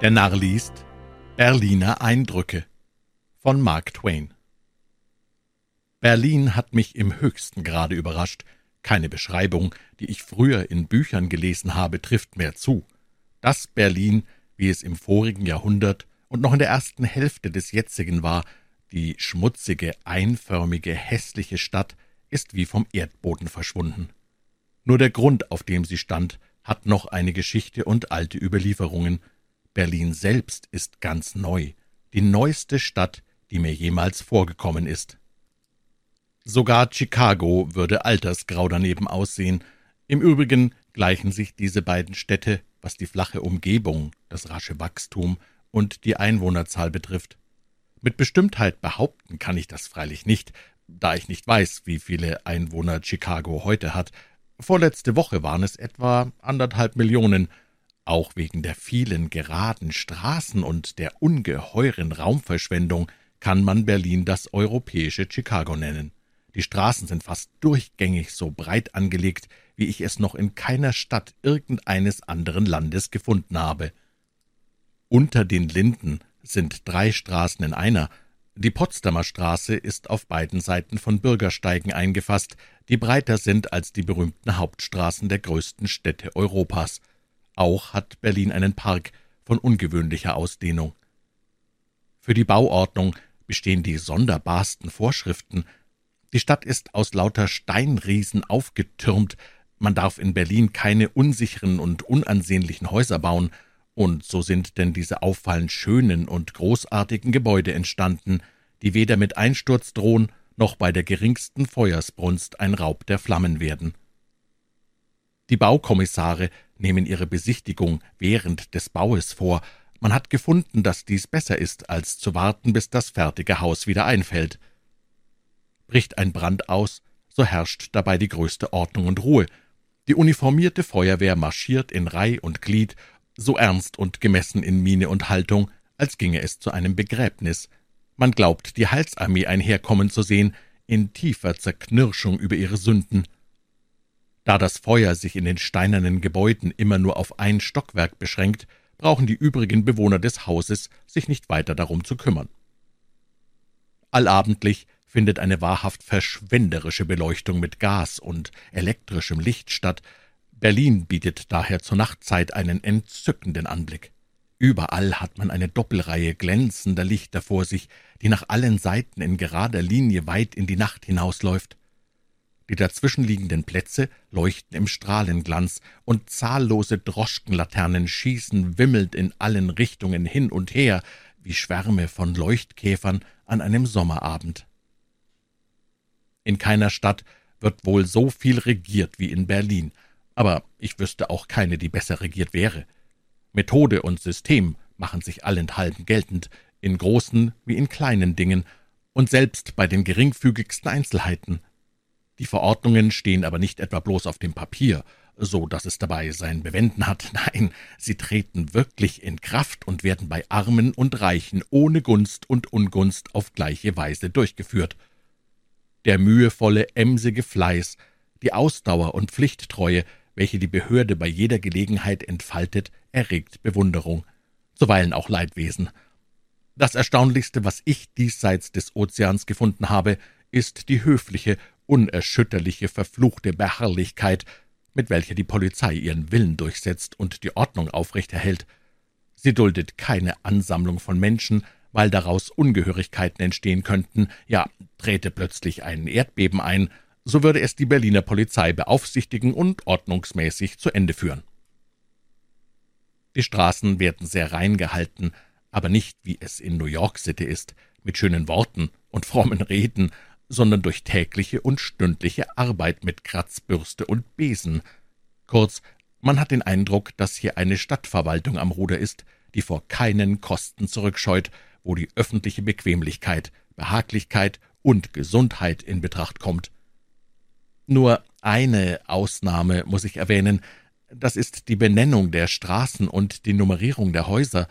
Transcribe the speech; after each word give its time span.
Der 0.00 0.12
Narr 0.12 0.36
liest 0.36 0.84
Berliner 1.36 2.00
Eindrücke 2.00 2.64
von 3.34 3.60
Mark 3.60 3.94
Twain. 3.94 4.32
Berlin 5.98 6.54
hat 6.54 6.72
mich 6.72 6.94
im 6.94 7.20
höchsten 7.20 7.64
Grade 7.64 7.96
überrascht. 7.96 8.44
Keine 8.82 9.08
Beschreibung, 9.08 9.74
die 9.98 10.04
ich 10.04 10.22
früher 10.22 10.70
in 10.70 10.86
Büchern 10.86 11.28
gelesen 11.28 11.74
habe, 11.74 12.00
trifft 12.00 12.36
mehr 12.36 12.54
zu. 12.54 12.86
Das 13.40 13.66
Berlin, 13.66 14.22
wie 14.56 14.68
es 14.68 14.84
im 14.84 14.94
vorigen 14.94 15.44
Jahrhundert 15.44 16.06
und 16.28 16.42
noch 16.42 16.52
in 16.52 16.60
der 16.60 16.68
ersten 16.68 17.02
Hälfte 17.02 17.50
des 17.50 17.72
jetzigen 17.72 18.22
war, 18.22 18.44
die 18.92 19.16
schmutzige, 19.18 19.96
einförmige, 20.04 20.94
hässliche 20.94 21.58
Stadt, 21.58 21.96
ist 22.30 22.54
wie 22.54 22.66
vom 22.66 22.86
Erdboden 22.92 23.48
verschwunden. 23.48 24.10
Nur 24.84 24.98
der 24.98 25.10
Grund, 25.10 25.50
auf 25.50 25.64
dem 25.64 25.84
sie 25.84 25.98
stand, 25.98 26.38
hat 26.62 26.86
noch 26.86 27.06
eine 27.06 27.32
Geschichte 27.32 27.84
und 27.84 28.12
alte 28.12 28.38
Überlieferungen, 28.38 29.18
Berlin 29.78 30.12
selbst 30.12 30.66
ist 30.72 31.00
ganz 31.00 31.36
neu, 31.36 31.70
die 32.12 32.20
neueste 32.20 32.80
Stadt, 32.80 33.22
die 33.52 33.60
mir 33.60 33.72
jemals 33.72 34.20
vorgekommen 34.20 34.88
ist. 34.88 35.18
Sogar 36.44 36.88
Chicago 36.92 37.72
würde 37.76 38.04
altersgrau 38.04 38.66
daneben 38.66 39.06
aussehen. 39.06 39.62
Im 40.08 40.20
Übrigen 40.20 40.74
gleichen 40.94 41.30
sich 41.30 41.54
diese 41.54 41.80
beiden 41.80 42.16
Städte, 42.16 42.60
was 42.80 42.96
die 42.96 43.06
flache 43.06 43.40
Umgebung, 43.40 44.10
das 44.28 44.50
rasche 44.50 44.80
Wachstum 44.80 45.38
und 45.70 46.04
die 46.04 46.16
Einwohnerzahl 46.16 46.90
betrifft. 46.90 47.38
Mit 48.00 48.16
Bestimmtheit 48.16 48.80
behaupten 48.80 49.38
kann 49.38 49.56
ich 49.56 49.68
das 49.68 49.86
freilich 49.86 50.26
nicht, 50.26 50.52
da 50.88 51.14
ich 51.14 51.28
nicht 51.28 51.46
weiß, 51.46 51.82
wie 51.84 52.00
viele 52.00 52.44
Einwohner 52.46 53.00
Chicago 53.00 53.62
heute 53.62 53.94
hat. 53.94 54.10
Vorletzte 54.58 55.14
Woche 55.14 55.44
waren 55.44 55.62
es 55.62 55.76
etwa 55.76 56.32
anderthalb 56.40 56.96
Millionen, 56.96 57.46
auch 58.08 58.32
wegen 58.34 58.62
der 58.62 58.74
vielen 58.74 59.30
geraden 59.30 59.92
Straßen 59.92 60.62
und 60.62 60.98
der 60.98 61.22
ungeheuren 61.22 62.12
Raumverschwendung 62.12 63.10
kann 63.40 63.62
man 63.62 63.84
Berlin 63.84 64.24
das 64.24 64.52
europäische 64.52 65.26
Chicago 65.30 65.76
nennen. 65.76 66.12
Die 66.54 66.62
Straßen 66.62 67.06
sind 67.06 67.22
fast 67.22 67.50
durchgängig 67.60 68.32
so 68.32 68.50
breit 68.50 68.94
angelegt, 68.94 69.48
wie 69.76 69.86
ich 69.86 70.00
es 70.00 70.18
noch 70.18 70.34
in 70.34 70.54
keiner 70.54 70.92
Stadt 70.92 71.34
irgendeines 71.42 72.22
anderen 72.22 72.66
Landes 72.66 73.10
gefunden 73.10 73.58
habe. 73.58 73.92
Unter 75.08 75.44
den 75.44 75.68
Linden 75.68 76.20
sind 76.42 76.88
drei 76.88 77.12
Straßen 77.12 77.64
in 77.64 77.74
einer. 77.74 78.10
Die 78.56 78.70
Potsdamer 78.70 79.22
Straße 79.22 79.76
ist 79.76 80.10
auf 80.10 80.26
beiden 80.26 80.60
Seiten 80.60 80.98
von 80.98 81.20
Bürgersteigen 81.20 81.92
eingefasst, 81.92 82.56
die 82.88 82.96
breiter 82.96 83.38
sind 83.38 83.72
als 83.72 83.92
die 83.92 84.02
berühmten 84.02 84.56
Hauptstraßen 84.56 85.28
der 85.28 85.38
größten 85.38 85.86
Städte 85.86 86.34
Europas. 86.34 87.00
Auch 87.58 87.92
hat 87.92 88.20
Berlin 88.20 88.52
einen 88.52 88.74
Park 88.74 89.10
von 89.44 89.58
ungewöhnlicher 89.58 90.36
Ausdehnung. 90.36 90.94
Für 92.20 92.32
die 92.32 92.44
Bauordnung 92.44 93.16
bestehen 93.48 93.82
die 93.82 93.98
sonderbarsten 93.98 94.90
Vorschriften. 94.90 95.64
Die 96.32 96.38
Stadt 96.38 96.64
ist 96.64 96.94
aus 96.94 97.14
lauter 97.14 97.48
Steinriesen 97.48 98.44
aufgetürmt, 98.44 99.36
man 99.80 99.96
darf 99.96 100.18
in 100.18 100.34
Berlin 100.34 100.72
keine 100.72 101.08
unsicheren 101.08 101.80
und 101.80 102.04
unansehnlichen 102.04 102.92
Häuser 102.92 103.18
bauen, 103.18 103.50
und 103.94 104.24
so 104.24 104.40
sind 104.40 104.78
denn 104.78 104.92
diese 104.92 105.22
auffallend 105.22 105.72
schönen 105.72 106.28
und 106.28 106.54
großartigen 106.54 107.32
Gebäude 107.32 107.74
entstanden, 107.74 108.40
die 108.82 108.94
weder 108.94 109.16
mit 109.16 109.36
Einsturz 109.36 109.92
drohen, 109.92 110.30
noch 110.56 110.76
bei 110.76 110.92
der 110.92 111.02
geringsten 111.02 111.66
Feuersbrunst 111.66 112.60
ein 112.60 112.74
Raub 112.74 113.04
der 113.06 113.18
Flammen 113.18 113.58
werden. 113.58 113.94
Die 115.50 115.56
Baukommissare 115.56 116.50
nehmen 116.76 117.06
ihre 117.06 117.26
Besichtigung 117.26 118.02
während 118.18 118.74
des 118.74 118.90
Baues 118.90 119.32
vor. 119.32 119.62
Man 120.00 120.12
hat 120.12 120.30
gefunden, 120.30 120.82
dass 120.82 121.04
dies 121.04 121.26
besser 121.26 121.58
ist, 121.58 121.90
als 121.90 122.18
zu 122.18 122.34
warten, 122.34 122.72
bis 122.72 122.90
das 122.90 123.10
fertige 123.10 123.60
Haus 123.60 123.86
wieder 123.86 124.04
einfällt. 124.04 124.58
Bricht 125.86 126.18
ein 126.18 126.32
Brand 126.32 126.68
aus, 126.68 127.02
so 127.28 127.44
herrscht 127.44 127.88
dabei 127.92 128.18
die 128.18 128.28
größte 128.28 128.72
Ordnung 128.72 129.06
und 129.06 129.22
Ruhe. 129.22 129.46
Die 130.06 130.14
uniformierte 130.14 130.82
Feuerwehr 130.82 131.36
marschiert 131.36 131.92
in 131.92 132.08
Reih 132.08 132.38
und 132.40 132.62
Glied, 132.62 132.94
so 133.36 133.56
ernst 133.56 133.98
und 133.98 134.20
gemessen 134.20 134.62
in 134.62 134.82
Miene 134.82 135.08
und 135.08 135.28
Haltung, 135.28 135.70
als 135.96 136.18
ginge 136.18 136.40
es 136.40 136.58
zu 136.58 136.70
einem 136.70 136.94
Begräbnis. 136.94 137.68
Man 138.16 138.32
glaubt, 138.32 138.76
die 138.76 138.86
Heilsarmee 138.86 139.46
einherkommen 139.46 140.10
zu 140.10 140.22
sehen, 140.22 140.54
in 140.86 141.12
tiefer 141.12 141.54
Zerknirschung 141.54 142.38
über 142.38 142.56
ihre 142.56 142.76
Sünden. 142.76 143.24
Da 144.48 144.56
das 144.56 144.78
Feuer 144.78 145.14
sich 145.14 145.36
in 145.36 145.44
den 145.44 145.58
steinernen 145.58 146.22
Gebäuden 146.22 146.70
immer 146.74 146.96
nur 146.96 147.18
auf 147.18 147.38
ein 147.38 147.60
Stockwerk 147.60 148.18
beschränkt, 148.18 148.66
brauchen 148.96 149.26
die 149.26 149.34
übrigen 149.34 149.84
Bewohner 149.84 150.18
des 150.18 150.46
Hauses 150.46 150.88
sich 151.06 151.28
nicht 151.28 151.50
weiter 151.50 151.74
darum 151.74 152.02
zu 152.02 152.16
kümmern. 152.16 152.48
Allabendlich 154.10 154.86
findet 155.06 155.38
eine 155.38 155.60
wahrhaft 155.60 156.02
verschwenderische 156.02 157.04
Beleuchtung 157.04 157.60
mit 157.60 157.78
Gas 157.78 158.18
und 158.18 158.50
elektrischem 158.72 159.38
Licht 159.38 159.70
statt. 159.70 160.00
Berlin 160.50 161.04
bietet 161.04 161.52
daher 161.52 161.80
zur 161.80 161.98
Nachtzeit 161.98 162.54
einen 162.54 162.82
entzückenden 162.82 163.66
Anblick. 163.66 164.12
Überall 164.58 165.20
hat 165.20 165.36
man 165.36 165.50
eine 165.50 165.68
Doppelreihe 165.68 166.34
glänzender 166.34 167.04
Lichter 167.04 167.42
vor 167.42 167.66
sich, 167.66 167.90
die 168.22 168.30
nach 168.30 168.44
allen 168.48 168.78
Seiten 168.78 169.20
in 169.20 169.36
gerader 169.36 169.82
Linie 169.82 170.26
weit 170.26 170.54
in 170.54 170.66
die 170.66 170.76
Nacht 170.76 171.04
hinausläuft. 171.04 171.77
Die 172.68 172.76
dazwischenliegenden 172.76 173.64
Plätze 173.64 174.10
leuchten 174.30 174.76
im 174.76 174.86
Strahlenglanz, 174.86 175.80
und 176.04 176.28
zahllose 176.28 176.98
Droschkenlaternen 176.98 178.08
schießen 178.08 178.78
wimmelnd 178.78 179.14
in 179.14 179.32
allen 179.38 179.70
Richtungen 179.70 180.26
hin 180.26 180.52
und 180.52 180.74
her, 180.74 181.02
wie 181.42 181.54
Schwärme 181.54 182.08
von 182.08 182.34
Leuchtkäfern 182.34 183.24
an 183.46 183.60
einem 183.60 183.86
Sommerabend. 183.86 184.66
In 186.44 186.58
keiner 186.58 186.90
Stadt 186.90 187.24
wird 187.60 187.84
wohl 187.84 188.06
so 188.06 188.30
viel 188.30 188.58
regiert 188.58 189.18
wie 189.18 189.30
in 189.30 189.46
Berlin, 189.46 189.92
aber 190.34 190.64
ich 190.78 190.98
wüsste 190.98 191.30
auch 191.30 191.48
keine, 191.48 191.78
die 191.78 191.88
besser 191.88 192.20
regiert 192.20 192.52
wäre. 192.52 192.86
Methode 193.52 194.02
und 194.02 194.20
System 194.20 194.76
machen 194.96 195.20
sich 195.20 195.44
allenthalben 195.44 196.04
geltend, 196.04 196.50
in 196.80 196.98
großen 196.98 197.52
wie 197.64 197.76
in 197.76 197.88
kleinen 197.88 198.36
Dingen, 198.36 198.64
und 199.14 199.30
selbst 199.30 199.74
bei 199.74 199.86
den 199.86 200.04
geringfügigsten 200.04 200.88
Einzelheiten. 200.88 201.60
Die 202.38 202.46
Verordnungen 202.46 203.10
stehen 203.10 203.44
aber 203.44 203.58
nicht 203.58 203.80
etwa 203.80 204.00
bloß 204.00 204.26
auf 204.26 204.38
dem 204.38 204.52
Papier, 204.52 205.04
so 205.36 205.66
dass 205.66 205.84
es 205.84 205.98
dabei 205.98 206.30
sein 206.30 206.62
Bewenden 206.62 207.06
hat. 207.06 207.30
Nein, 207.32 207.72
sie 207.98 208.16
treten 208.16 208.74
wirklich 208.74 209.22
in 209.22 209.40
Kraft 209.40 209.86
und 209.86 210.04
werden 210.04 210.28
bei 210.28 210.44
Armen 210.48 210.92
und 210.92 211.20
Reichen 211.20 211.64
ohne 211.70 212.02
Gunst 212.02 212.48
und 212.48 212.72
Ungunst 212.72 213.34
auf 213.34 213.52
gleiche 213.52 213.96
Weise 213.96 214.30
durchgeführt. 214.30 214.96
Der 216.04 216.18
mühevolle, 216.18 216.86
emsige 216.94 217.42
Fleiß, 217.42 217.96
die 218.42 218.52
Ausdauer 218.52 219.14
und 219.14 219.30
Pflichttreue, 219.30 220.04
welche 220.34 220.60
die 220.60 220.68
Behörde 220.68 221.16
bei 221.16 221.26
jeder 221.26 221.58
Gelegenheit 221.58 222.22
entfaltet, 222.22 222.92
erregt 223.10 223.62
Bewunderung, 223.62 224.24
zuweilen 224.74 225.12
auch 225.12 225.28
Leidwesen. 225.28 225.90
Das 226.76 226.94
Erstaunlichste, 226.94 227.64
was 227.64 227.82
ich 227.84 228.14
diesseits 228.14 228.70
des 228.70 228.94
Ozeans 228.94 229.46
gefunden 229.46 229.88
habe, 229.88 230.16
ist 230.52 230.88
die 230.88 231.02
höfliche 231.04 231.58
unerschütterliche, 231.88 232.88
verfluchte 232.88 233.52
Beharrlichkeit, 233.52 234.44
mit 234.94 235.10
welcher 235.10 235.34
die 235.34 235.44
Polizei 235.44 235.94
ihren 235.94 236.30
Willen 236.30 236.56
durchsetzt 236.56 237.18
und 237.18 237.42
die 237.42 237.56
Ordnung 237.56 237.88
aufrechterhält. 237.88 238.66
Sie 239.34 239.54
duldet 239.54 239.98
keine 239.98 240.34
Ansammlung 240.44 241.00
von 241.00 241.18
Menschen, 241.18 241.64
weil 241.92 242.10
daraus 242.10 242.50
Ungehörigkeiten 242.50 243.44
entstehen 243.44 243.82
könnten, 243.82 244.28
ja, 244.46 244.68
träte 244.98 245.30
plötzlich 245.30 245.84
ein 245.84 246.06
Erdbeben 246.06 246.60
ein, 246.60 246.90
so 247.24 247.42
würde 247.42 247.60
es 247.60 247.76
die 247.76 247.86
Berliner 247.86 248.22
Polizei 248.22 248.72
beaufsichtigen 248.72 249.54
und 249.54 249.86
ordnungsmäßig 249.86 250.78
zu 250.78 250.90
Ende 250.90 251.14
führen. 251.14 251.42
Die 253.36 253.42
Straßen 253.42 254.00
werden 254.00 254.26
sehr 254.26 254.52
rein 254.52 254.76
gehalten, 254.76 255.32
aber 255.70 255.88
nicht, 255.88 256.18
wie 256.24 256.38
es 256.40 256.60
in 256.60 256.76
New 256.76 256.86
York 256.86 257.18
City 257.18 257.44
ist, 257.44 257.74
mit 258.02 258.18
schönen 258.18 258.48
Worten 258.48 258.90
und 259.10 259.26
frommen 259.26 259.60
Reden, 259.60 260.10
sondern 260.48 260.82
durch 260.82 261.04
tägliche 261.04 261.60
und 261.60 261.80
stündliche 261.80 262.56
Arbeit 262.56 263.04
mit 263.04 263.24
Kratzbürste 263.24 264.06
und 264.06 264.36
Besen. 264.36 264.82
Kurz, 265.46 265.82
man 266.20 266.40
hat 266.40 266.50
den 266.50 266.62
Eindruck, 266.62 267.16
dass 267.16 267.36
hier 267.36 267.58
eine 267.58 267.76
Stadtverwaltung 267.76 268.58
am 268.58 268.70
Ruder 268.70 268.98
ist, 268.98 269.24
die 269.54 269.62
vor 269.62 269.86
keinen 269.88 270.40
Kosten 270.40 270.88
zurückscheut, 270.88 271.50
wo 271.84 271.94
die 271.94 272.08
öffentliche 272.16 272.62
Bequemlichkeit, 272.62 273.52
Behaglichkeit 273.76 274.58
und 274.82 275.12
Gesundheit 275.12 275.82
in 275.82 276.00
Betracht 276.00 276.40
kommt. 276.40 276.70
Nur 277.86 278.22
eine 278.42 279.00
Ausnahme 279.06 279.84
muss 279.86 280.04
ich 280.04 280.16
erwähnen, 280.16 280.60
das 281.10 281.36
ist 281.36 281.68
die 281.68 281.76
Benennung 281.76 282.30
der 282.30 282.46
Straßen 282.46 283.08
und 283.08 283.46
die 283.46 283.54
Nummerierung 283.54 284.12
der 284.12 284.26
Häuser. 284.26 284.68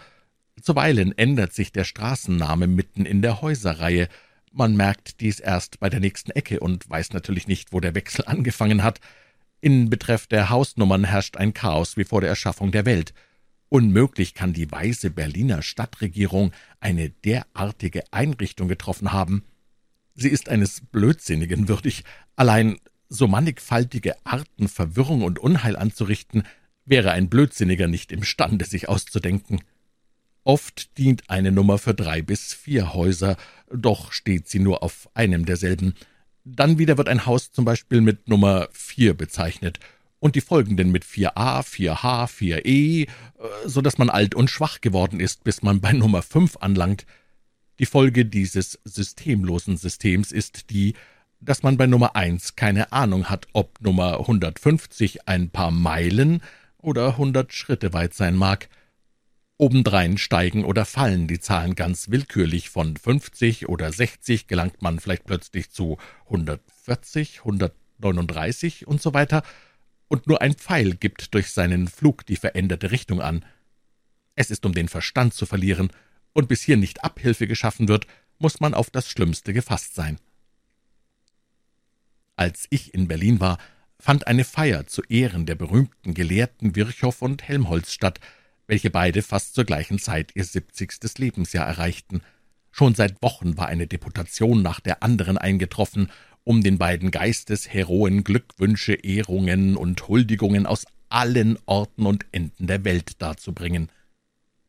Zuweilen 0.61 1.17
ändert 1.17 1.53
sich 1.53 1.71
der 1.71 1.83
Straßenname 1.83 2.67
mitten 2.67 3.05
in 3.05 3.21
der 3.21 3.41
Häuserreihe, 3.41 4.07
man 4.57 4.75
merkt 4.75 5.21
dies 5.21 5.39
erst 5.39 5.79
bei 5.79 5.89
der 5.89 5.99
nächsten 5.99 6.31
Ecke 6.31 6.59
und 6.59 6.89
weiß 6.89 7.13
natürlich 7.13 7.47
nicht, 7.47 7.73
wo 7.73 7.79
der 7.79 7.95
Wechsel 7.95 8.25
angefangen 8.25 8.83
hat. 8.83 8.99
In 9.61 9.89
Betreff 9.89 10.27
der 10.27 10.49
Hausnummern 10.49 11.03
herrscht 11.03 11.37
ein 11.37 11.53
Chaos 11.53 11.97
wie 11.97 12.03
vor 12.03 12.21
der 12.21 12.29
Erschaffung 12.29 12.71
der 12.71 12.85
Welt. 12.85 13.13
Unmöglich 13.69 14.33
kann 14.33 14.53
die 14.53 14.71
weise 14.71 15.09
Berliner 15.11 15.61
Stadtregierung 15.61 16.51
eine 16.79 17.09
derartige 17.09 18.03
Einrichtung 18.11 18.67
getroffen 18.67 19.11
haben. 19.11 19.43
Sie 20.15 20.29
ist 20.29 20.49
eines 20.49 20.81
Blödsinnigen 20.81 21.67
würdig. 21.67 22.03
Allein 22.35 22.77
so 23.09 23.27
mannigfaltige 23.27 24.15
Arten 24.25 24.67
Verwirrung 24.67 25.21
und 25.23 25.39
Unheil 25.39 25.75
anzurichten, 25.75 26.43
wäre 26.85 27.11
ein 27.11 27.29
Blödsinniger 27.29 27.87
nicht 27.87 28.11
imstande, 28.11 28.65
sich 28.65 28.89
auszudenken. 28.89 29.61
Oft 30.47 30.97
dient 30.97 31.29
eine 31.29 31.51
Nummer 31.51 31.77
für 31.77 31.93
drei 31.93 32.21
bis 32.21 32.53
vier 32.53 32.93
Häuser, 32.93 33.35
doch 33.69 34.13
steht 34.13 34.47
sie 34.47 34.59
nur 34.59 34.81
auf 34.81 35.09
einem 35.13 35.45
derselben. 35.45 35.93
Dann 36.45 36.77
wieder 36.77 36.97
wird 36.97 37.09
ein 37.09 37.25
Haus 37.25 37.51
zum 37.51 37.65
Beispiel 37.65 37.99
mit 37.99 38.29
Nummer 38.29 38.69
vier 38.71 39.13
bezeichnet 39.13 39.81
und 40.19 40.35
die 40.35 40.41
folgenden 40.41 40.89
mit 40.89 41.03
4a, 41.03 41.63
4h, 41.63 42.29
4e, 42.29 43.09
so 43.65 43.81
dass 43.81 43.97
man 43.97 44.09
alt 44.09 44.35
und 44.35 44.49
schwach 44.49 44.79
geworden 44.79 45.19
ist, 45.19 45.43
bis 45.43 45.63
man 45.63 45.81
bei 45.81 45.91
Nummer 45.91 46.21
5 46.21 46.55
anlangt. 46.61 47.05
Die 47.79 47.85
Folge 47.85 48.25
dieses 48.25 48.79
systemlosen 48.85 49.75
Systems 49.75 50.31
ist 50.31 50.69
die, 50.69 50.93
dass 51.41 51.61
man 51.61 51.75
bei 51.75 51.87
Nummer 51.87 52.15
1 52.15 52.55
keine 52.55 52.93
Ahnung 52.93 53.25
hat, 53.25 53.47
ob 53.51 53.81
Nummer 53.81 54.21
150 54.21 55.27
ein 55.27 55.49
paar 55.49 55.71
Meilen 55.71 56.41
oder 56.77 57.09
100 57.09 57.51
Schritte 57.51 57.91
weit 57.91 58.13
sein 58.13 58.37
mag. 58.37 58.69
Obendrein 59.57 60.17
steigen 60.17 60.63
oder 60.63 60.85
fallen 60.85 61.27
die 61.27 61.39
Zahlen 61.39 61.75
ganz 61.75 62.09
willkürlich. 62.09 62.69
Von 62.69 62.95
50 62.95 63.69
oder 63.69 63.91
60 63.91 64.47
gelangt 64.47 64.81
man 64.81 64.99
vielleicht 64.99 65.25
plötzlich 65.25 65.71
zu 65.71 65.97
140, 66.25 67.39
139 67.39 68.87
und 68.87 69.01
so 69.01 69.13
weiter– 69.13 69.43
und 70.07 70.27
nur 70.27 70.41
ein 70.41 70.53
Pfeil 70.53 70.95
gibt 70.95 71.33
durch 71.33 71.51
seinen 71.51 71.87
Flug 71.87 72.25
die 72.25 72.35
veränderte 72.35 72.91
Richtung 72.91 73.21
an. 73.21 73.45
Es 74.35 74.51
ist 74.51 74.65
um 74.65 74.73
den 74.73 74.87
Verstand 74.87 75.33
zu 75.33 75.45
verlieren, 75.45 75.91
und 76.33 76.47
bis 76.47 76.61
hier 76.61 76.77
nicht 76.77 77.03
Abhilfe 77.03 77.47
geschaffen 77.47 77.87
wird, 77.87 78.05
muss 78.37 78.59
man 78.59 78.75
auf 78.75 78.91
das 78.91 79.09
Schlimmste 79.09 79.53
gefasst 79.53 79.95
sein. 79.95 80.19
Als 82.35 82.67
ich 82.69 82.93
in 82.93 83.07
Berlin 83.07 83.39
war, 83.39 83.57
fand 83.99 84.27
eine 84.27 84.43
Feier 84.43 84.85
zu 84.85 85.01
Ehren 85.09 85.47
der 85.47 85.55
berühmten 85.55 86.13
Gelehrten 86.13 86.75
Virchow 86.75 87.19
und 87.23 87.41
Helmholtz 87.41 87.91
statt, 87.91 88.19
welche 88.67 88.89
beide 88.89 89.21
fast 89.21 89.55
zur 89.55 89.63
gleichen 89.63 89.97
Zeit 89.97 90.31
ihr 90.35 90.43
siebzigstes 90.43 91.17
Lebensjahr 91.17 91.65
erreichten. 91.65 92.21
Schon 92.71 92.93
seit 92.93 93.21
Wochen 93.21 93.57
war 93.57 93.67
eine 93.67 93.87
Deputation 93.87 94.61
nach 94.61 94.79
der 94.79 95.01
anderen 95.01 95.37
eingetroffen, 95.37 96.11
um 96.43 96.63
den 96.63 96.77
beiden 96.77 97.11
Geistesheroen 97.11 98.23
Glückwünsche, 98.23 98.93
Ehrungen 98.93 99.75
und 99.75 100.07
Huldigungen 100.07 100.65
aus 100.65 100.85
allen 101.09 101.57
Orten 101.65 102.05
und 102.05 102.25
Enden 102.31 102.67
der 102.67 102.83
Welt 102.83 103.21
darzubringen. 103.21 103.89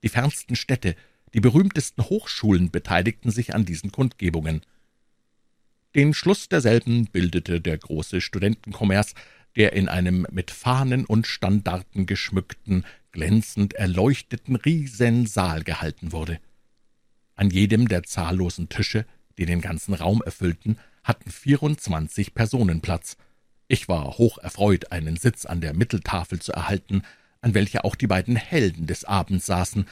Die 0.02 0.08
fernsten 0.08 0.56
Städte, 0.56 0.94
die 1.34 1.40
berühmtesten 1.40 2.04
Hochschulen 2.04 2.70
beteiligten 2.70 3.30
sich 3.30 3.54
an 3.54 3.64
diesen 3.64 3.92
Kundgebungen. 3.92 4.62
Den 5.94 6.14
Schluss 6.14 6.48
derselben 6.48 7.06
bildete 7.06 7.60
der 7.60 7.78
große 7.78 8.20
Studentenkommers, 8.20 9.14
der 9.56 9.72
in 9.72 9.88
einem 9.88 10.26
mit 10.30 10.50
Fahnen 10.50 11.04
und 11.04 11.26
Standarten 11.26 12.06
geschmückten, 12.06 12.84
glänzend 13.12 13.74
erleuchteten 13.74 14.56
Riesensaal 14.56 15.64
gehalten 15.64 16.12
wurde. 16.12 16.40
An 17.34 17.50
jedem 17.50 17.88
der 17.88 18.02
zahllosen 18.02 18.68
Tische, 18.68 19.06
die 19.38 19.46
den 19.46 19.60
ganzen 19.60 19.94
Raum 19.94 20.22
erfüllten, 20.22 20.78
hatten 21.04 21.30
24 21.30 22.34
Personen 22.34 22.80
Platz. 22.80 23.16
Ich 23.68 23.88
war 23.88 24.18
hoch 24.18 24.38
erfreut, 24.38 24.92
einen 24.92 25.16
Sitz 25.16 25.46
an 25.46 25.60
der 25.60 25.74
Mitteltafel 25.74 26.40
zu 26.40 26.52
erhalten, 26.52 27.02
an 27.40 27.54
welcher 27.54 27.84
auch 27.84 27.94
die 27.94 28.06
beiden 28.06 28.36
Helden 28.36 28.86
des 28.86 29.04
Abends 29.04 29.46
saßen, 29.46 29.86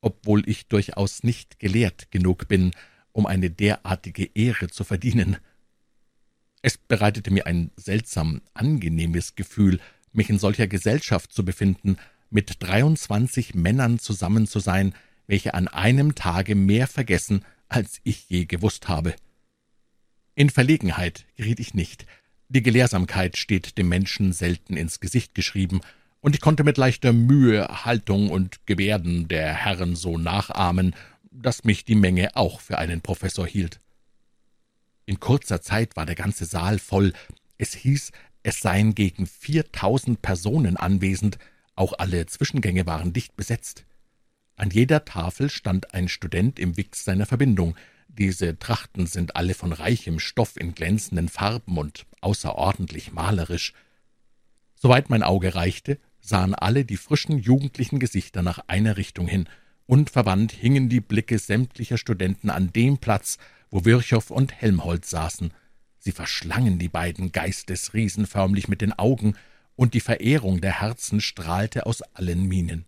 obwohl 0.00 0.48
ich 0.48 0.68
durchaus 0.68 1.22
nicht 1.22 1.58
gelehrt 1.58 2.10
genug 2.10 2.48
bin, 2.48 2.72
um 3.12 3.26
eine 3.26 3.50
derartige 3.50 4.30
Ehre 4.34 4.68
zu 4.68 4.84
verdienen. 4.84 5.36
Es 6.62 6.78
bereitete 6.78 7.30
mir 7.30 7.46
ein 7.46 7.70
seltsam 7.76 8.40
angenehmes 8.54 9.34
Gefühl, 9.34 9.80
mich 10.12 10.30
in 10.30 10.38
solcher 10.38 10.68
Gesellschaft 10.68 11.32
zu 11.32 11.44
befinden, 11.44 11.96
mit 12.32 12.56
23 12.60 13.54
Männern 13.54 13.98
zusammen 13.98 14.46
zu 14.46 14.58
sein, 14.58 14.94
welche 15.26 15.54
an 15.54 15.68
einem 15.68 16.14
Tage 16.14 16.54
mehr 16.54 16.86
vergessen, 16.86 17.44
als 17.68 18.00
ich 18.04 18.28
je 18.28 18.44
gewusst 18.44 18.88
habe. 18.88 19.14
In 20.34 20.50
Verlegenheit 20.50 21.26
geriet 21.36 21.60
ich 21.60 21.74
nicht. 21.74 22.06
Die 22.48 22.62
Gelehrsamkeit 22.62 23.36
steht 23.36 23.78
dem 23.78 23.88
Menschen 23.88 24.32
selten 24.32 24.76
ins 24.76 25.00
Gesicht 25.00 25.34
geschrieben, 25.34 25.80
und 26.20 26.36
ich 26.36 26.40
konnte 26.40 26.62
mit 26.62 26.76
leichter 26.76 27.12
Mühe 27.12 27.66
Haltung 27.84 28.30
und 28.30 28.64
Gebärden 28.66 29.26
der 29.26 29.54
Herren 29.54 29.96
so 29.96 30.18
nachahmen, 30.18 30.94
dass 31.32 31.64
mich 31.64 31.84
die 31.84 31.96
Menge 31.96 32.36
auch 32.36 32.60
für 32.60 32.78
einen 32.78 33.00
Professor 33.00 33.44
hielt. 33.44 33.80
In 35.04 35.18
kurzer 35.18 35.60
Zeit 35.60 35.96
war 35.96 36.06
der 36.06 36.14
ganze 36.14 36.44
Saal 36.44 36.78
voll. 36.78 37.12
Es 37.58 37.74
hieß, 37.74 38.12
es 38.44 38.60
seien 38.60 38.94
gegen 38.94 39.26
viertausend 39.26 40.22
Personen 40.22 40.76
anwesend, 40.76 41.38
auch 41.74 41.94
alle 41.98 42.26
Zwischengänge 42.26 42.86
waren 42.86 43.12
dicht 43.12 43.36
besetzt. 43.36 43.84
An 44.56 44.70
jeder 44.70 45.04
Tafel 45.04 45.50
stand 45.50 45.94
ein 45.94 46.08
Student 46.08 46.58
im 46.58 46.76
Wix 46.76 47.04
seiner 47.04 47.26
Verbindung, 47.26 47.76
diese 48.08 48.58
Trachten 48.58 49.06
sind 49.06 49.36
alle 49.36 49.54
von 49.54 49.72
reichem 49.72 50.18
Stoff 50.18 50.58
in 50.58 50.74
glänzenden 50.74 51.30
Farben 51.30 51.78
und 51.78 52.04
außerordentlich 52.20 53.12
malerisch. 53.12 53.72
Soweit 54.74 55.08
mein 55.08 55.22
Auge 55.22 55.54
reichte, 55.54 55.98
sahen 56.20 56.54
alle 56.54 56.84
die 56.84 56.98
frischen 56.98 57.38
jugendlichen 57.38 57.98
Gesichter 57.98 58.42
nach 58.42 58.60
einer 58.66 58.96
Richtung 58.96 59.26
hin, 59.26 59.48
und 59.86 60.10
verwandt 60.10 60.52
hingen 60.52 60.88
die 60.88 61.00
Blicke 61.00 61.38
sämtlicher 61.38 61.98
Studenten 61.98 62.50
an 62.50 62.72
dem 62.72 62.98
Platz, 62.98 63.38
wo 63.70 63.84
Virchow 63.84 64.30
und 64.30 64.52
Helmholtz 64.52 65.10
saßen. 65.10 65.52
Sie 65.98 66.12
verschlangen 66.12 66.78
die 66.78 66.88
beiden 66.88 67.32
Geistesriesen 67.32 68.26
förmlich 68.26 68.68
mit 68.68 68.80
den 68.80 68.92
Augen, 68.92 69.34
und 69.76 69.94
die 69.94 70.00
Verehrung 70.00 70.60
der 70.60 70.80
Herzen 70.80 71.20
strahlte 71.20 71.86
aus 71.86 72.02
allen 72.02 72.44
Mienen. 72.44 72.86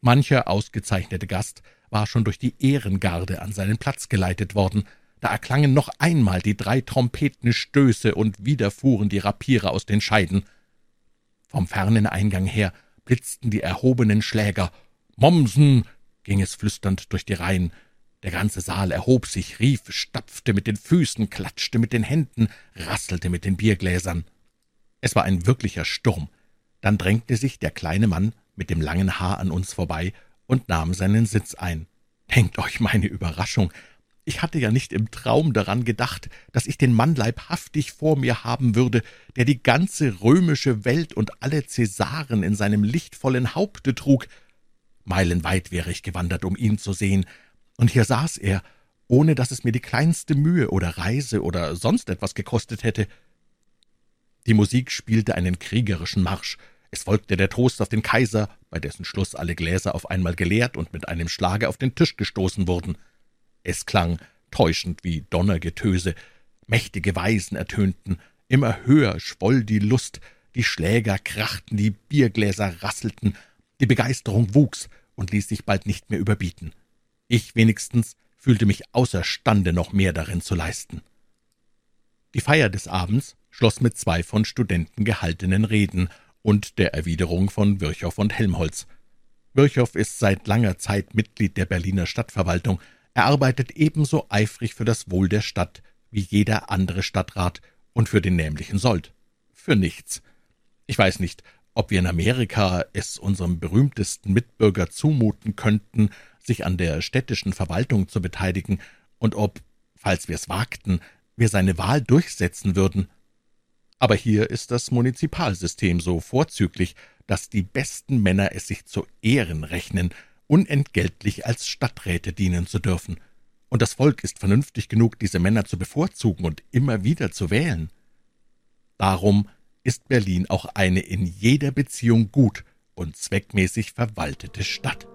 Mancher 0.00 0.48
ausgezeichnete 0.48 1.26
Gast 1.26 1.62
war 1.88 2.06
schon 2.06 2.24
durch 2.24 2.38
die 2.38 2.54
Ehrengarde 2.58 3.40
an 3.40 3.52
seinen 3.52 3.78
Platz 3.78 4.08
geleitet 4.08 4.54
worden. 4.54 4.84
Da 5.20 5.28
erklangen 5.28 5.72
noch 5.72 5.88
einmal 5.98 6.42
die 6.42 6.56
drei 6.56 6.82
Trompetenstöße 6.82 8.14
und 8.14 8.44
wieder 8.44 8.70
fuhren 8.70 9.08
die 9.08 9.18
Rapiere 9.18 9.70
aus 9.70 9.86
den 9.86 10.00
Scheiden. 10.00 10.44
Vom 11.48 11.66
fernen 11.66 12.06
Eingang 12.06 12.46
her 12.46 12.72
blitzten 13.04 13.50
die 13.50 13.60
erhobenen 13.60 14.22
Schläger. 14.22 14.72
Mommsen! 15.16 15.84
ging 16.24 16.40
es 16.40 16.54
flüsternd 16.54 17.12
durch 17.12 17.24
die 17.24 17.34
Reihen. 17.34 17.72
Der 18.24 18.30
ganze 18.30 18.60
Saal 18.60 18.90
erhob 18.90 19.26
sich, 19.26 19.60
rief, 19.60 19.82
stapfte 19.88 20.52
mit 20.52 20.66
den 20.66 20.76
Füßen, 20.76 21.30
klatschte 21.30 21.78
mit 21.78 21.92
den 21.92 22.02
Händen, 22.02 22.48
rasselte 22.74 23.30
mit 23.30 23.44
den 23.44 23.56
Biergläsern. 23.56 24.24
Es 25.04 25.14
war 25.14 25.24
ein 25.24 25.44
wirklicher 25.46 25.84
Sturm. 25.84 26.30
Dann 26.80 26.96
drängte 26.96 27.36
sich 27.36 27.58
der 27.58 27.70
kleine 27.70 28.06
Mann 28.06 28.32
mit 28.56 28.70
dem 28.70 28.80
langen 28.80 29.20
Haar 29.20 29.38
an 29.38 29.50
uns 29.50 29.74
vorbei 29.74 30.14
und 30.46 30.70
nahm 30.70 30.94
seinen 30.94 31.26
Sitz 31.26 31.54
ein. 31.54 31.86
Denkt 32.34 32.58
euch 32.58 32.80
meine 32.80 33.06
Überraschung. 33.06 33.70
Ich 34.24 34.40
hatte 34.40 34.58
ja 34.58 34.70
nicht 34.70 34.94
im 34.94 35.10
Traum 35.10 35.52
daran 35.52 35.84
gedacht, 35.84 36.30
dass 36.52 36.64
ich 36.64 36.78
den 36.78 36.94
Mann 36.94 37.14
leibhaftig 37.16 37.92
vor 37.92 38.16
mir 38.16 38.44
haben 38.44 38.76
würde, 38.76 39.02
der 39.36 39.44
die 39.44 39.62
ganze 39.62 40.22
römische 40.22 40.86
Welt 40.86 41.12
und 41.12 41.42
alle 41.42 41.66
Cäsaren 41.66 42.42
in 42.42 42.54
seinem 42.54 42.82
lichtvollen 42.82 43.54
Haupte 43.54 43.94
trug. 43.94 44.26
Meilenweit 45.04 45.70
wäre 45.70 45.90
ich 45.90 46.02
gewandert, 46.02 46.46
um 46.46 46.56
ihn 46.56 46.78
zu 46.78 46.94
sehen, 46.94 47.26
und 47.76 47.90
hier 47.90 48.06
saß 48.06 48.38
er, 48.38 48.62
ohne 49.06 49.34
dass 49.34 49.50
es 49.50 49.64
mir 49.64 49.72
die 49.72 49.80
kleinste 49.80 50.34
Mühe 50.34 50.70
oder 50.70 50.96
Reise 50.96 51.42
oder 51.42 51.76
sonst 51.76 52.08
etwas 52.08 52.34
gekostet 52.34 52.84
hätte. 52.84 53.06
Die 54.46 54.54
Musik 54.54 54.90
spielte 54.90 55.34
einen 55.34 55.58
kriegerischen 55.58 56.22
Marsch, 56.22 56.58
es 56.94 57.02
folgte 57.02 57.36
der 57.36 57.48
Toast 57.48 57.82
auf 57.82 57.88
den 57.88 58.02
Kaiser, 58.02 58.48
bei 58.70 58.78
dessen 58.78 59.04
Schluss 59.04 59.34
alle 59.34 59.56
Gläser 59.56 59.96
auf 59.96 60.10
einmal 60.10 60.36
geleert 60.36 60.76
und 60.76 60.92
mit 60.92 61.08
einem 61.08 61.28
Schlage 61.28 61.68
auf 61.68 61.76
den 61.76 61.96
Tisch 61.96 62.16
gestoßen 62.16 62.68
wurden. 62.68 62.96
Es 63.64 63.84
klang 63.84 64.20
täuschend 64.52 65.02
wie 65.02 65.24
Donnergetöse, 65.28 66.14
mächtige 66.68 67.16
Weisen 67.16 67.56
ertönten, 67.56 68.20
immer 68.46 68.84
höher 68.84 69.18
schwoll 69.18 69.64
die 69.64 69.80
Lust, 69.80 70.20
die 70.54 70.62
Schläger 70.62 71.18
krachten, 71.18 71.76
die 71.76 71.90
Biergläser 71.90 72.80
rasselten, 72.80 73.36
die 73.80 73.86
Begeisterung 73.86 74.54
wuchs 74.54 74.88
und 75.16 75.32
ließ 75.32 75.48
sich 75.48 75.64
bald 75.64 75.86
nicht 75.86 76.10
mehr 76.10 76.20
überbieten. 76.20 76.72
Ich 77.26 77.56
wenigstens 77.56 78.16
fühlte 78.36 78.66
mich 78.66 78.84
außerstande, 78.92 79.72
noch 79.72 79.92
mehr 79.92 80.12
darin 80.12 80.42
zu 80.42 80.54
leisten. 80.54 81.02
Die 82.34 82.40
Feier 82.40 82.68
des 82.68 82.86
Abends 82.86 83.34
schloss 83.54 83.80
mit 83.80 83.96
zwei 83.96 84.24
von 84.24 84.44
Studenten 84.44 85.04
gehaltenen 85.04 85.64
Reden 85.64 86.08
und 86.42 86.76
der 86.76 86.92
Erwiderung 86.92 87.50
von 87.50 87.80
Virchow 87.80 88.18
und 88.18 88.32
Helmholtz. 88.32 88.88
Virchow 89.52 89.94
ist 89.94 90.18
seit 90.18 90.48
langer 90.48 90.76
Zeit 90.78 91.14
Mitglied 91.14 91.56
der 91.56 91.64
Berliner 91.64 92.06
Stadtverwaltung. 92.06 92.80
Er 93.14 93.26
arbeitet 93.26 93.70
ebenso 93.76 94.26
eifrig 94.28 94.74
für 94.74 94.84
das 94.84 95.08
Wohl 95.08 95.28
der 95.28 95.40
Stadt 95.40 95.84
wie 96.10 96.22
jeder 96.22 96.68
andere 96.72 97.04
Stadtrat 97.04 97.60
und 97.92 98.08
für 98.08 98.20
den 98.20 98.34
nämlichen 98.34 98.80
Sold. 98.80 99.14
Für 99.52 99.76
nichts. 99.76 100.20
Ich 100.86 100.98
weiß 100.98 101.20
nicht, 101.20 101.44
ob 101.74 101.92
wir 101.92 102.00
in 102.00 102.08
Amerika 102.08 102.84
es 102.92 103.18
unserem 103.18 103.60
berühmtesten 103.60 104.32
Mitbürger 104.32 104.90
zumuten 104.90 105.54
könnten, 105.54 106.10
sich 106.40 106.66
an 106.66 106.76
der 106.76 107.02
städtischen 107.02 107.52
Verwaltung 107.52 108.08
zu 108.08 108.20
beteiligen, 108.20 108.80
und 109.18 109.36
ob, 109.36 109.60
falls 109.94 110.26
wir 110.26 110.34
es 110.34 110.48
wagten, 110.48 110.98
wir 111.36 111.48
seine 111.48 111.78
Wahl 111.78 112.02
durchsetzen 112.02 112.74
würden. 112.74 113.08
Aber 113.98 114.14
hier 114.14 114.50
ist 114.50 114.70
das 114.70 114.90
Munizipalsystem 114.90 116.00
so 116.00 116.20
vorzüglich, 116.20 116.94
dass 117.26 117.48
die 117.48 117.62
besten 117.62 118.22
Männer 118.22 118.50
es 118.52 118.66
sich 118.66 118.84
zu 118.84 119.06
Ehren 119.22 119.64
rechnen, 119.64 120.10
unentgeltlich 120.46 121.46
als 121.46 121.66
Stadträte 121.66 122.32
dienen 122.32 122.66
zu 122.66 122.78
dürfen, 122.78 123.18
und 123.74 123.82
das 123.82 123.94
Volk 123.94 124.22
ist 124.22 124.38
vernünftig 124.38 124.88
genug, 124.88 125.18
diese 125.18 125.40
Männer 125.40 125.64
zu 125.64 125.76
bevorzugen 125.76 126.46
und 126.46 126.62
immer 126.70 127.02
wieder 127.02 127.32
zu 127.32 127.50
wählen. 127.50 127.90
Darum 128.98 129.48
ist 129.82 130.06
Berlin 130.06 130.48
auch 130.48 130.66
eine 130.76 131.00
in 131.00 131.26
jeder 131.26 131.72
Beziehung 131.72 132.30
gut 132.30 132.64
und 132.94 133.16
zweckmäßig 133.16 133.90
verwaltete 133.90 134.62
Stadt. 134.62 135.08